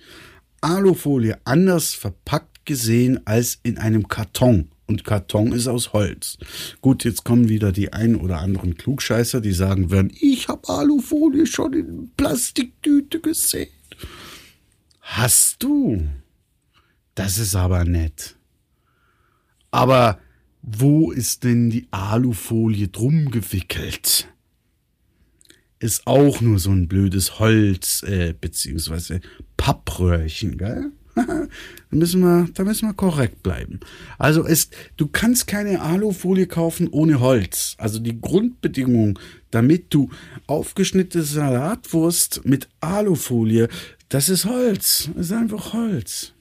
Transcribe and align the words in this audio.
Alufolie 0.60 1.40
anders 1.44 1.94
verpackt 1.94 2.51
gesehen 2.66 3.26
als 3.26 3.60
in 3.64 3.78
einem 3.78 4.08
Karton 4.08 4.70
und 4.92 5.06
Karton 5.06 5.54
ist 5.54 5.68
aus 5.68 5.94
Holz. 5.94 6.38
Gut, 6.82 7.06
jetzt 7.06 7.24
kommen 7.24 7.48
wieder 7.48 7.72
die 7.72 7.94
ein 7.94 8.16
oder 8.16 8.40
anderen 8.40 8.76
Klugscheißer, 8.76 9.40
die 9.40 9.54
sagen 9.54 9.90
werden, 9.90 10.12
ich 10.20 10.50
habe 10.50 10.68
Alufolie 10.68 11.46
schon 11.46 11.74
in 11.74 12.12
Plastiktüte 12.18 13.22
gesehen. 13.22 13.70
Hast 15.00 15.64
du? 15.64 16.08
Das 17.16 17.38
ist 17.38 17.56
aber 17.56 17.86
nett. 17.86 18.36
Aber 19.72 20.20
wo 20.62 21.12
ist 21.12 21.44
denn 21.44 21.70
die 21.70 21.88
Alufolie 21.92 22.90
drum 22.90 23.32
gewickelt? 23.32 24.28
Ist 25.80 26.06
auch 26.06 26.42
nur 26.42 26.60
so 26.60 26.70
ein 26.72 26.88
blödes 26.88 27.40
Holz, 27.40 28.04
äh, 28.04 28.36
beziehungsweise 28.40 29.22
Pappröhrchen, 29.58 30.58
gell? 30.58 30.92
Da 31.28 31.96
müssen 31.96 32.22
wir, 32.22 32.50
da 32.54 32.64
müssen 32.64 32.88
wir 32.88 32.94
korrekt 32.94 33.44
bleiben. 33.44 33.80
Also 34.18 34.46
es, 34.46 34.70
du 34.98 35.08
kannst 35.08 35.48
keine 35.48 35.82
Alufolie 35.82 36.48
kaufen 36.48 36.88
ohne 36.90 37.20
Holz. 37.20 37.76
Also 37.78 38.00
die 38.00 38.20
Grundbedingung, 38.20 39.20
damit 39.52 39.94
du 39.94 40.10
aufgeschnittene 40.48 41.24
Salatwurst 41.24 42.46
mit 42.46 42.70
Alufolie, 42.80 43.68
das 44.10 44.30
ist 44.30 44.46
Holz. 44.46 45.10
Das 45.16 45.28
ist 45.28 45.34
einfach 45.34 45.74
Holz. 45.74 46.34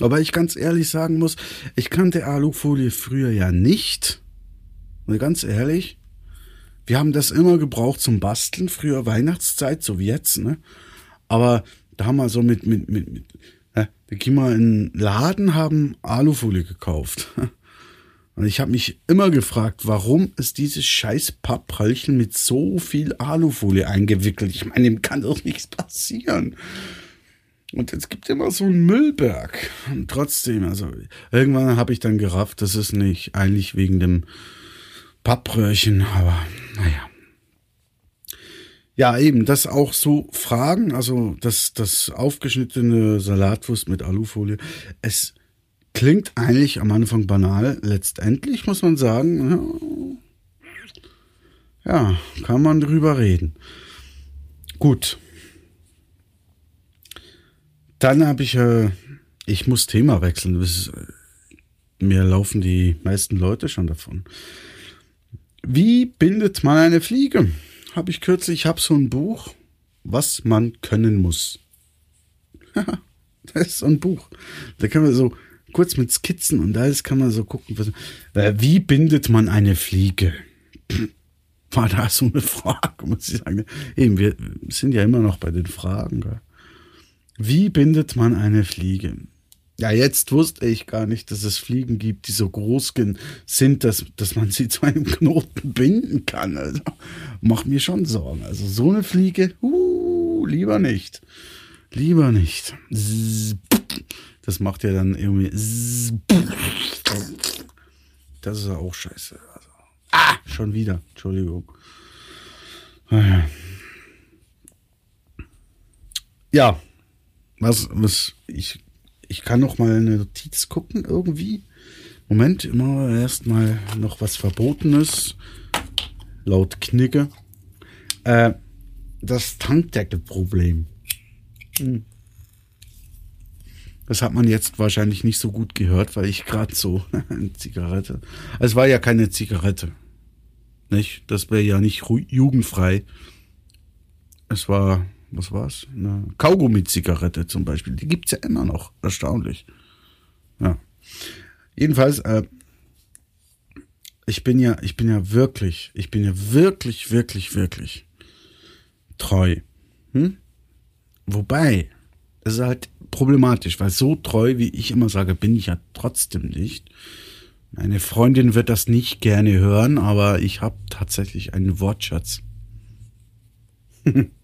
Aber 0.00 0.20
ich 0.20 0.32
ganz 0.32 0.56
ehrlich 0.56 0.88
sagen 0.88 1.18
muss, 1.18 1.36
ich 1.76 1.90
kannte 1.90 2.26
Alufolie 2.26 2.90
früher 2.90 3.30
ja 3.30 3.52
nicht. 3.52 4.20
Und 5.06 5.18
ganz 5.18 5.44
ehrlich, 5.44 5.98
wir 6.86 6.98
haben 6.98 7.12
das 7.12 7.30
immer 7.30 7.58
gebraucht 7.58 8.00
zum 8.00 8.20
Basteln, 8.20 8.68
früher 8.68 9.06
Weihnachtszeit, 9.06 9.82
so 9.82 9.98
wie 9.98 10.06
jetzt, 10.06 10.38
ne? 10.38 10.58
Aber 11.28 11.64
da 11.96 12.06
haben 12.06 12.16
wir 12.16 12.28
so 12.28 12.42
mit, 12.42 12.66
mit, 12.66 12.88
mit, 12.88 13.12
mit 13.12 13.24
äh, 13.74 13.86
wir 14.08 14.18
gehen 14.18 14.34
mal 14.34 14.52
in 14.52 14.90
den 14.90 15.00
Laden, 15.00 15.54
haben 15.54 15.96
Alufolie 16.02 16.64
gekauft. 16.64 17.28
Und 18.36 18.46
ich 18.46 18.58
habe 18.58 18.72
mich 18.72 19.00
immer 19.06 19.30
gefragt, 19.30 19.86
warum 19.86 20.32
ist 20.36 20.58
dieses 20.58 20.84
scheiß 20.84 21.32
Pappröllchen 21.40 22.16
mit 22.16 22.36
so 22.36 22.78
viel 22.78 23.14
Alufolie 23.14 23.86
eingewickelt? 23.86 24.50
Ich 24.50 24.64
meine, 24.64 24.84
dem 24.84 25.02
kann 25.02 25.22
doch 25.22 25.44
nichts 25.44 25.68
passieren. 25.68 26.56
Und 27.72 27.92
es 27.92 28.08
gibt 28.08 28.28
immer 28.28 28.50
so 28.50 28.64
einen 28.64 28.86
Müllberg. 28.86 29.70
Und 29.92 30.10
trotzdem, 30.10 30.64
also 30.64 30.90
irgendwann 31.30 31.76
habe 31.76 31.92
ich 31.92 32.00
dann 32.00 32.18
gerafft, 32.18 32.60
das 32.60 32.74
ist 32.74 32.92
nicht 32.92 33.36
eigentlich 33.36 33.76
wegen 33.76 34.00
dem 34.00 34.24
Pappröhrchen, 35.22 36.02
aber 36.02 36.36
naja. 36.76 37.08
Ja, 38.96 39.18
eben, 39.18 39.44
das 39.44 39.66
auch 39.66 39.92
so 39.92 40.28
Fragen, 40.32 40.92
also 40.92 41.36
das, 41.40 41.72
das 41.72 42.10
aufgeschnittene 42.10 43.18
Salatwurst 43.18 43.88
mit 43.88 44.02
Alufolie. 44.02 44.56
Es 45.02 45.34
klingt 45.94 46.32
eigentlich 46.36 46.80
am 46.80 46.92
Anfang 46.92 47.26
banal, 47.26 47.78
letztendlich 47.82 48.66
muss 48.66 48.82
man 48.82 48.96
sagen, 48.96 50.18
ja, 51.84 52.18
kann 52.44 52.62
man 52.62 52.80
drüber 52.80 53.18
reden. 53.18 53.56
Gut. 54.78 55.18
Dann 57.98 58.26
habe 58.26 58.42
ich, 58.42 58.54
äh, 58.54 58.90
ich 59.46 59.66
muss 59.66 59.86
Thema 59.86 60.20
wechseln. 60.20 60.60
Ist, 60.60 60.88
äh, 60.88 62.04
mir 62.04 62.24
laufen 62.24 62.60
die 62.60 62.96
meisten 63.02 63.36
Leute 63.36 63.68
schon 63.68 63.86
davon. 63.86 64.24
Wie 65.62 66.06
bindet 66.06 66.64
man 66.64 66.78
eine 66.78 67.00
Fliege? 67.00 67.50
Habe 67.94 68.10
ich 68.10 68.20
kürzlich, 68.20 68.60
ich 68.60 68.66
habe 68.66 68.80
so 68.80 68.94
ein 68.94 69.10
Buch, 69.10 69.54
was 70.02 70.44
man 70.44 70.80
können 70.80 71.16
muss. 71.16 71.58
das 73.44 73.66
ist 73.66 73.78
so 73.78 73.86
ein 73.86 74.00
Buch. 74.00 74.28
Da 74.78 74.88
kann 74.88 75.02
man 75.02 75.14
so 75.14 75.34
kurz 75.72 75.96
mit 75.96 76.10
Skizzen 76.10 76.60
und 76.60 76.76
alles 76.76 77.02
kann 77.02 77.18
man 77.18 77.30
so 77.30 77.44
gucken, 77.44 77.78
was, 77.78 77.88
äh, 78.34 78.54
wie 78.58 78.80
bindet 78.80 79.28
man 79.28 79.48
eine 79.48 79.76
Fliege? 79.76 80.34
War 81.70 81.88
da 81.88 82.08
so 82.08 82.26
eine 82.26 82.40
Frage, 82.40 82.94
muss 83.06 83.28
ich 83.28 83.38
sagen. 83.38 83.64
Eben, 83.96 84.18
wir 84.18 84.36
sind 84.68 84.94
ja 84.94 85.02
immer 85.02 85.20
noch 85.20 85.38
bei 85.38 85.50
den 85.50 85.66
Fragen. 85.66 86.20
Gell? 86.20 86.40
Wie 87.36 87.68
bindet 87.68 88.16
man 88.16 88.34
eine 88.34 88.64
Fliege? 88.64 89.16
Ja, 89.78 89.90
jetzt 89.90 90.30
wusste 90.30 90.66
ich 90.66 90.86
gar 90.86 91.06
nicht, 91.06 91.32
dass 91.32 91.42
es 91.42 91.58
Fliegen 91.58 91.98
gibt, 91.98 92.28
die 92.28 92.32
so 92.32 92.48
groß 92.48 92.94
sind, 93.44 93.82
dass, 93.82 94.04
dass 94.16 94.36
man 94.36 94.50
sie 94.50 94.68
zu 94.68 94.82
einem 94.82 95.04
Knoten 95.04 95.72
binden 95.72 96.26
kann. 96.26 96.56
Also 96.56 96.80
macht 97.40 97.66
mir 97.66 97.80
schon 97.80 98.04
Sorgen. 98.04 98.44
Also 98.44 98.66
so 98.66 98.90
eine 98.90 99.02
Fliege, 99.02 99.54
uh, 99.62 100.46
lieber 100.46 100.78
nicht. 100.78 101.22
Lieber 101.92 102.30
nicht. 102.32 102.76
Das 104.42 104.60
macht 104.60 104.84
ja 104.84 104.92
dann 104.92 105.14
irgendwie. 105.14 105.50
Das 108.40 108.58
ist 108.58 108.66
ja 108.66 108.76
auch 108.76 108.94
scheiße. 108.94 109.38
Also, 109.54 109.68
ah, 110.12 110.36
schon 110.44 110.72
wieder. 110.72 111.00
Entschuldigung. 111.10 111.72
Ja, 116.52 116.80
was, 117.58 117.88
was 117.90 118.34
ich 118.46 118.83
ich 119.34 119.42
kann 119.42 119.58
noch 119.58 119.78
mal 119.78 119.96
eine 119.96 120.18
Notiz 120.18 120.68
gucken 120.68 121.04
irgendwie. 121.04 121.64
Moment, 122.28 122.64
immer 122.64 123.10
erstmal 123.10 123.80
noch 123.98 124.20
was 124.20 124.36
Verbotenes. 124.36 125.34
Laut 126.44 126.80
Knigge. 126.80 127.28
Äh, 128.22 128.52
das 129.20 129.58
Tankdeckelproblem. 129.58 130.86
Hm. 131.78 132.04
Das 134.06 134.22
hat 134.22 134.32
man 134.32 134.46
jetzt 134.46 134.78
wahrscheinlich 134.78 135.24
nicht 135.24 135.38
so 135.38 135.50
gut 135.50 135.74
gehört, 135.74 136.14
weil 136.14 136.26
ich 136.26 136.44
gerade 136.44 136.72
so 136.72 137.04
eine 137.28 137.52
Zigarette. 137.54 138.20
Es 138.60 138.76
war 138.76 138.86
ja 138.86 139.00
keine 139.00 139.30
Zigarette. 139.30 139.90
Nicht? 140.90 141.24
Das 141.26 141.50
wäre 141.50 141.62
ja 141.62 141.80
nicht 141.80 142.04
jugendfrei. 142.28 143.02
Es 144.48 144.68
war, 144.68 145.04
was 145.36 145.52
war's? 145.52 145.86
Eine 145.94 146.24
Kaugummi-Zigarette 146.38 147.46
zum 147.46 147.64
Beispiel. 147.64 147.94
Die 147.94 148.08
gibt's 148.08 148.32
ja 148.32 148.38
immer 148.38 148.64
noch. 148.64 148.92
Erstaunlich. 149.02 149.66
Ja. 150.60 150.78
Jedenfalls, 151.76 152.20
äh, 152.20 152.42
ich 154.26 154.44
bin 154.44 154.58
ja, 154.58 154.76
ich 154.82 154.96
bin 154.96 155.08
ja 155.08 155.30
wirklich, 155.30 155.90
ich 155.94 156.10
bin 156.10 156.24
ja 156.24 156.32
wirklich, 156.34 157.10
wirklich, 157.10 157.54
wirklich 157.54 158.06
treu. 159.18 159.56
Hm? 160.12 160.38
Wobei, 161.26 161.90
es 162.42 162.54
ist 162.54 162.60
halt 162.60 162.90
problematisch, 163.10 163.80
weil 163.80 163.90
so 163.90 164.16
treu, 164.16 164.58
wie 164.58 164.68
ich 164.70 164.90
immer 164.90 165.08
sage, 165.08 165.34
bin 165.34 165.56
ich 165.56 165.66
ja 165.66 165.78
trotzdem 165.92 166.48
nicht. 166.48 166.90
Meine 167.70 168.00
Freundin 168.00 168.54
wird 168.54 168.68
das 168.68 168.86
nicht 168.86 169.20
gerne 169.20 169.52
hören, 169.58 169.98
aber 169.98 170.40
ich 170.40 170.60
habe 170.60 170.76
tatsächlich 170.90 171.54
einen 171.54 171.80
Wortschatz. 171.80 172.40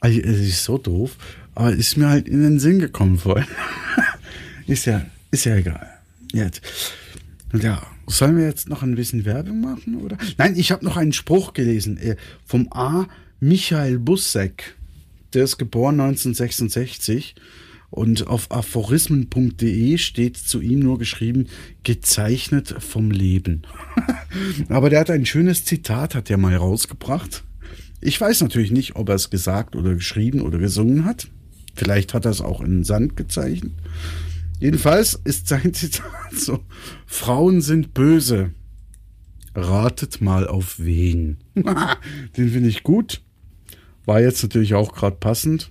also, 0.00 0.20
es 0.20 0.40
ist 0.40 0.64
so 0.64 0.78
doof, 0.78 1.16
aber 1.54 1.72
ist 1.72 1.96
mir 1.96 2.08
halt 2.08 2.28
in 2.28 2.42
den 2.42 2.58
Sinn 2.58 2.78
gekommen 2.78 3.18
vorhin. 3.18 3.46
ist 4.66 4.86
ja, 4.86 5.06
ist 5.30 5.44
ja 5.44 5.56
egal. 5.56 5.86
Jetzt. 6.32 6.62
Ja, 7.52 7.82
sollen 8.06 8.36
wir 8.36 8.46
jetzt 8.46 8.68
noch 8.68 8.82
ein 8.82 8.94
bisschen 8.94 9.24
Werbung 9.24 9.60
machen, 9.60 9.96
oder? 9.96 10.16
Nein, 10.38 10.54
ich 10.56 10.70
habe 10.70 10.84
noch 10.84 10.96
einen 10.96 11.12
Spruch 11.12 11.52
gelesen 11.52 11.96
äh, 11.98 12.16
vom 12.44 12.68
A. 12.72 13.08
Michael 13.40 13.98
Bussek. 13.98 14.76
Der 15.32 15.44
ist 15.44 15.58
geboren 15.58 16.00
1966 16.00 17.34
und 17.90 18.26
auf 18.26 18.50
aphorismen.de 18.50 19.98
steht 19.98 20.36
zu 20.36 20.60
ihm 20.60 20.80
nur 20.80 20.98
geschrieben, 20.98 21.48
gezeichnet 21.82 22.74
vom 22.78 23.10
Leben. 23.10 23.62
Aber 24.68 24.90
der 24.90 25.00
hat 25.00 25.10
ein 25.10 25.26
schönes 25.26 25.64
Zitat, 25.64 26.14
hat 26.14 26.30
er 26.30 26.36
mal 26.36 26.54
rausgebracht. 26.54 27.42
Ich 28.00 28.20
weiß 28.20 28.40
natürlich 28.40 28.70
nicht, 28.70 28.96
ob 28.96 29.08
er 29.08 29.14
es 29.14 29.30
gesagt 29.30 29.76
oder 29.76 29.94
geschrieben 29.94 30.40
oder 30.40 30.58
gesungen 30.58 31.04
hat. 31.04 31.28
Vielleicht 31.74 32.14
hat 32.14 32.24
er 32.24 32.30
es 32.30 32.40
auch 32.40 32.60
in 32.60 32.84
Sand 32.84 33.16
gezeichnet. 33.16 33.72
Jedenfalls 34.58 35.20
ist 35.24 35.48
sein 35.48 35.74
Zitat 35.74 36.06
so, 36.32 36.60
Frauen 37.06 37.60
sind 37.60 37.94
böse. 37.94 38.52
Ratet 39.54 40.20
mal 40.20 40.46
auf 40.46 40.78
wen. 40.78 41.38
Den 42.36 42.50
finde 42.50 42.68
ich 42.68 42.82
gut. 42.82 43.22
War 44.06 44.20
jetzt 44.20 44.42
natürlich 44.42 44.74
auch 44.74 44.94
gerade 44.94 45.16
passend. 45.16 45.70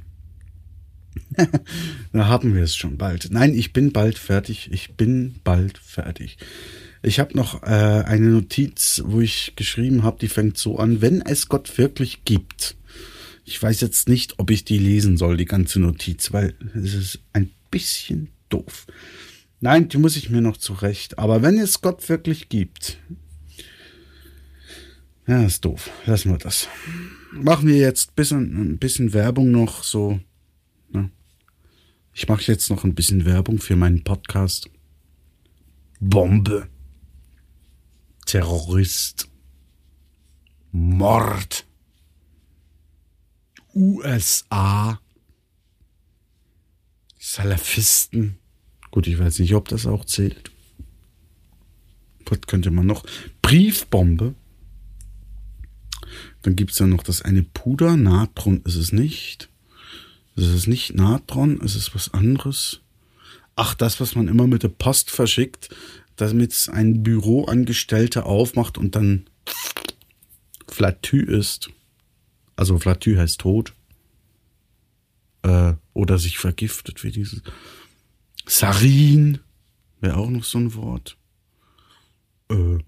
da 2.12 2.28
haben 2.28 2.54
wir 2.56 2.64
es 2.64 2.76
schon 2.76 2.98
bald. 2.98 3.30
Nein, 3.32 3.54
ich 3.54 3.74
bin 3.74 3.94
bald 3.94 4.18
fertig. 4.18 4.70
Ich 4.72 4.96
bin 4.96 5.36
bald 5.44 5.78
fertig. 5.78 6.38
Ich 7.02 7.20
habe 7.20 7.38
noch 7.38 7.64
äh, 7.64 7.66
eine 7.66 8.28
Notiz, 8.28 9.02
wo 9.06 9.22
ich 9.22 9.54
geschrieben 9.56 10.04
habe, 10.04 10.20
die 10.20 10.28
fängt 10.28 10.58
so 10.58 10.78
an, 10.78 11.02
wenn 11.02 11.22
es 11.22 11.48
Gott 11.48 11.78
wirklich 11.78 12.26
gibt. 12.26 12.76
Ich 13.46 13.62
weiß 13.62 13.82
jetzt 13.82 14.10
nicht, 14.10 14.38
ob 14.38 14.52
ich 14.52 14.66
die 14.66 14.78
lesen 14.78 15.18
soll, 15.18 15.38
die 15.38 15.46
ganze 15.46 15.80
Notiz, 15.80 16.34
weil 16.34 16.56
es 16.76 16.94
ist 16.94 17.20
ein 17.34 17.52
bisschen 17.72 18.30
doof. 18.50 18.86
Nein, 19.62 19.90
die 19.90 19.98
muss 19.98 20.18
ich 20.18 20.30
mir 20.30 20.42
noch 20.42 20.58
zurecht. 20.58 21.18
Aber 21.18 21.42
wenn 21.42 21.58
es 21.58 21.82
Gott 21.82 22.08
wirklich 22.10 22.50
gibt, 22.50 22.98
ja, 25.28 25.44
ist 25.44 25.64
doof. 25.64 25.92
Lassen 26.06 26.32
wir 26.32 26.38
das. 26.38 26.68
Machen 27.32 27.68
wir 27.68 27.78
jetzt 27.78 28.16
bisschen, 28.16 28.74
ein 28.74 28.78
bisschen 28.80 29.14
Werbung 29.14 29.52
noch 29.52 29.84
so. 29.84 30.20
Ne? 30.92 31.12
Ich 32.14 32.28
mache 32.28 32.52
jetzt 32.52 32.70
noch 32.70 32.84
ein 32.84 32.96
bisschen 32.96 33.26
Werbung 33.26 33.60
für 33.60 33.76
meinen 33.76 34.04
Podcast. 34.04 34.70
Bombe. 36.00 36.68
Terrorist. 38.30 39.28
Mord. 40.72 41.66
USA. 43.74 45.02
Salafisten. 47.18 48.38
Gut, 48.92 49.08
ich 49.08 49.18
weiß 49.18 49.40
nicht, 49.40 49.56
ob 49.56 49.68
das 49.70 49.88
auch 49.88 50.06
zählt. 50.06 50.52
Was 52.28 52.42
könnte 52.42 52.70
man 52.70 52.86
noch? 52.86 53.04
Briefbombe. 53.42 54.36
Dann 56.44 56.56
gibt 56.56 56.74
es 56.74 56.78
ja 56.78 56.86
noch 56.86 57.02
das 57.02 57.24
eine 57.24 57.42
Puder. 57.42 57.98
Natron 57.98 58.62
ist 58.62 58.76
es 58.76 58.92
nicht. 58.92 59.50
Es 60.36 60.46
ist 60.46 60.68
nicht 60.68 60.94
Natron, 60.94 61.60
es 61.62 61.76
ist 61.76 61.96
was 61.96 62.14
anderes. 62.14 62.82
Ach, 63.56 63.74
das, 63.74 64.00
was 64.00 64.14
man 64.14 64.28
immer 64.28 64.46
mit 64.46 64.62
der 64.62 64.70
Post 64.70 65.10
verschickt, 65.10 65.70
damit 66.22 66.70
ein 66.72 67.04
Büroangestellter 67.04 68.26
aufmacht 68.26 68.78
und 68.78 68.96
dann 68.96 69.30
Flatü 70.68 71.22
ist. 71.24 71.70
Also 72.56 72.78
Flatü 72.78 73.18
heißt 73.18 73.40
tot. 73.40 73.74
Äh, 75.44 75.74
oder 75.94 76.18
sich 76.18 76.38
vergiftet, 76.38 77.04
wie 77.04 77.12
dieses. 77.12 77.42
Sarin 78.46 79.40
wäre 80.02 80.18
auch 80.18 80.30
noch 80.30 80.44
so 80.44 80.58
ein 80.58 80.74
Wort. 80.76 81.18
Äh, 82.50 82.80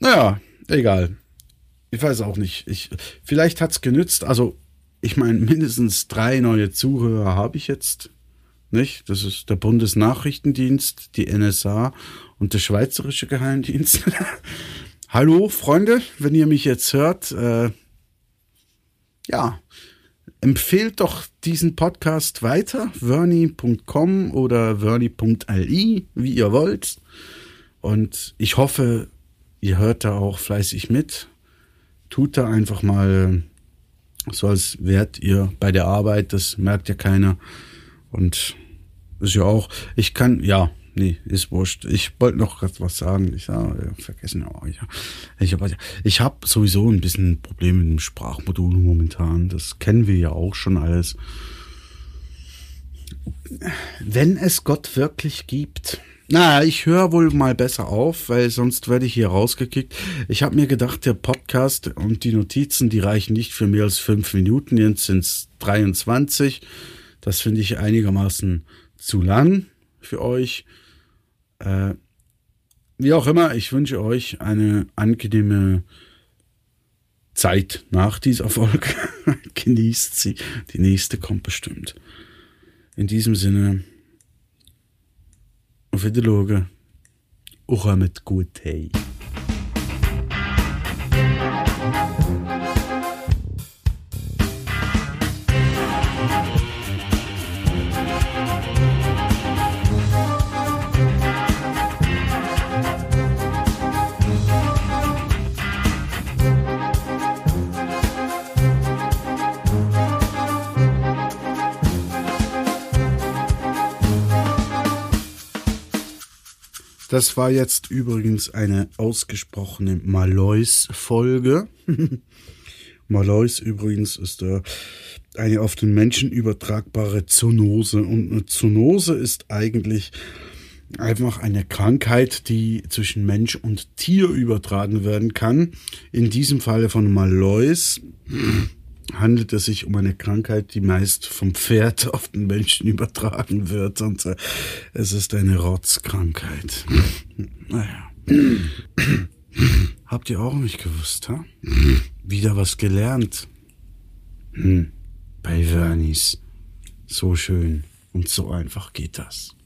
naja, 0.00 0.40
egal. 0.68 1.16
Ich 1.90 2.02
weiß 2.02 2.22
auch 2.22 2.36
nicht. 2.36 2.66
Ich, 2.66 2.90
vielleicht 3.22 3.60
hat's 3.60 3.80
genützt. 3.80 4.24
Also, 4.24 4.58
ich 5.00 5.16
meine, 5.16 5.38
mindestens 5.38 6.08
drei 6.08 6.40
neue 6.40 6.70
Zuhörer 6.70 7.36
habe 7.36 7.56
ich 7.56 7.68
jetzt. 7.68 8.10
Nicht? 8.70 9.08
Das 9.08 9.22
ist 9.22 9.48
der 9.48 9.56
Bundesnachrichtendienst, 9.56 11.16
die 11.16 11.26
NSA 11.26 11.92
und 12.38 12.52
der 12.52 12.58
Schweizerische 12.58 13.26
Geheimdienst. 13.26 14.02
Hallo, 15.08 15.48
Freunde, 15.48 16.02
wenn 16.18 16.34
ihr 16.34 16.46
mich 16.46 16.64
jetzt 16.64 16.92
hört, 16.92 17.30
äh, 17.32 17.70
ja, 19.28 19.60
empfehlt 20.40 21.00
doch 21.00 21.24
diesen 21.44 21.76
Podcast 21.76 22.42
weiter, 22.42 22.90
vernie.com 22.94 24.32
oder 24.32 24.80
vernie.li, 24.80 26.06
wie 26.14 26.32
ihr 26.32 26.52
wollt. 26.52 26.96
Und 27.80 28.34
ich 28.38 28.56
hoffe, 28.56 29.08
ihr 29.60 29.78
hört 29.78 30.04
da 30.04 30.18
auch 30.18 30.38
fleißig 30.38 30.90
mit. 30.90 31.28
Tut 32.10 32.36
da 32.36 32.48
einfach 32.48 32.82
mal 32.82 33.44
so, 34.32 34.48
als 34.48 34.76
wärt 34.80 35.18
ihr 35.20 35.52
bei 35.60 35.70
der 35.70 35.86
Arbeit, 35.86 36.32
das 36.32 36.58
merkt 36.58 36.88
ja 36.88 36.94
keiner. 36.94 37.38
Und 38.10 38.56
ist 39.20 39.34
ja 39.34 39.42
auch, 39.42 39.68
ich 39.94 40.14
kann, 40.14 40.42
ja, 40.42 40.70
nee, 40.94 41.18
ist 41.24 41.50
wurscht. 41.52 41.84
Ich 41.84 42.12
wollte 42.18 42.38
noch 42.38 42.62
was 42.80 42.96
sagen. 42.96 43.32
Ich 43.34 43.48
habe 43.48 43.86
ja, 43.86 44.02
vergessen. 44.02 44.46
Oh, 44.46 44.66
ja. 44.66 44.86
Ich 45.38 45.52
habe 45.52 45.70
ich 46.04 46.20
hab 46.20 46.46
sowieso 46.46 46.90
ein 46.90 47.00
bisschen 47.00 47.40
Probleme 47.40 47.78
mit 47.78 47.92
dem 47.92 47.98
Sprachmodul 47.98 48.74
momentan. 48.74 49.48
Das 49.48 49.78
kennen 49.78 50.06
wir 50.06 50.16
ja 50.16 50.30
auch 50.30 50.54
schon 50.54 50.76
alles. 50.76 51.16
Wenn 54.00 54.36
es 54.36 54.64
Gott 54.64 54.96
wirklich 54.96 55.46
gibt. 55.46 56.00
Na, 56.28 56.64
ich 56.64 56.86
höre 56.86 57.12
wohl 57.12 57.30
mal 57.30 57.54
besser 57.54 57.86
auf, 57.86 58.28
weil 58.28 58.50
sonst 58.50 58.88
werde 58.88 59.06
ich 59.06 59.14
hier 59.14 59.28
rausgekickt. 59.28 59.94
Ich 60.26 60.42
habe 60.42 60.56
mir 60.56 60.66
gedacht, 60.66 61.06
der 61.06 61.14
Podcast 61.14 61.86
und 61.94 62.24
die 62.24 62.32
Notizen, 62.32 62.90
die 62.90 62.98
reichen 62.98 63.34
nicht 63.34 63.54
für 63.54 63.68
mehr 63.68 63.84
als 63.84 63.98
fünf 63.98 64.34
Minuten. 64.34 64.76
Jetzt 64.76 65.04
sind 65.04 65.20
es 65.20 65.48
23. 65.60 66.62
Das 67.26 67.40
finde 67.40 67.60
ich 67.60 67.76
einigermaßen 67.76 68.64
zu 68.96 69.20
lang 69.20 69.66
für 69.98 70.22
euch. 70.22 70.64
Äh, 71.58 71.94
wie 72.98 73.12
auch 73.14 73.26
immer, 73.26 73.56
ich 73.56 73.72
wünsche 73.72 74.00
euch 74.00 74.40
eine 74.40 74.86
angenehme 74.94 75.82
Zeit 77.34 77.84
nach 77.90 78.20
dieser 78.20 78.48
Folge. 78.48 78.88
Genießt 79.54 80.14
sie. 80.14 80.36
Die 80.72 80.78
nächste 80.78 81.18
kommt 81.18 81.42
bestimmt. 81.42 81.96
In 82.94 83.08
diesem 83.08 83.34
Sinne, 83.34 83.82
auf 85.90 86.04
Wiedersehen. 86.04 86.70
Auch 87.66 87.96
mit 87.96 88.24
gut 88.24 88.60
hey. 88.62 88.92
Das 117.08 117.36
war 117.36 117.50
jetzt 117.50 117.90
übrigens 117.90 118.50
eine 118.50 118.88
ausgesprochene 118.96 120.00
Malois-Folge. 120.02 121.68
Malois 123.08 123.60
übrigens 123.62 124.16
ist 124.16 124.40
der 124.40 124.62
eine 125.36 125.60
auf 125.60 125.76
den 125.76 125.94
Menschen 125.94 126.32
übertragbare 126.32 127.26
Zoonose. 127.26 128.02
Und 128.02 128.32
eine 128.32 128.46
Zoonose 128.46 129.14
ist 129.14 129.46
eigentlich 129.50 130.10
einfach 130.98 131.38
eine 131.38 131.64
Krankheit, 131.64 132.48
die 132.48 132.82
zwischen 132.88 133.26
Mensch 133.26 133.54
und 133.56 133.96
Tier 133.96 134.28
übertragen 134.28 135.04
werden 135.04 135.34
kann. 135.34 135.72
In 136.12 136.30
diesem 136.30 136.60
Falle 136.60 136.88
von 136.88 137.12
Malois 137.12 138.00
handelt 139.14 139.52
es 139.52 139.66
sich 139.66 139.86
um 139.86 139.94
eine 139.96 140.14
Krankheit, 140.14 140.74
die 140.74 140.80
meist 140.80 141.26
vom 141.26 141.54
Pferd 141.54 142.06
auf 142.14 142.28
den 142.28 142.46
Menschen 142.46 142.86
übertragen 142.86 143.68
wird. 143.68 144.00
Und 144.00 144.24
äh, 144.26 144.36
es 144.92 145.12
ist 145.12 145.34
eine 145.34 145.58
Rotzkrankheit. 145.58 146.84
Naja. 147.68 148.10
Habt 150.06 150.30
ihr 150.30 150.38
auch 150.38 150.54
nicht 150.54 150.82
gewusst, 150.82 151.28
ha? 151.28 151.44
Wieder 152.22 152.56
was 152.56 152.76
gelernt. 152.76 153.48
Hm. 154.52 154.92
Bei 155.42 155.64
Vernis. 155.64 156.40
So 157.08 157.34
schön 157.34 157.82
und 158.12 158.28
so 158.28 158.52
einfach 158.52 158.92
geht 158.92 159.18
das. 159.18 159.56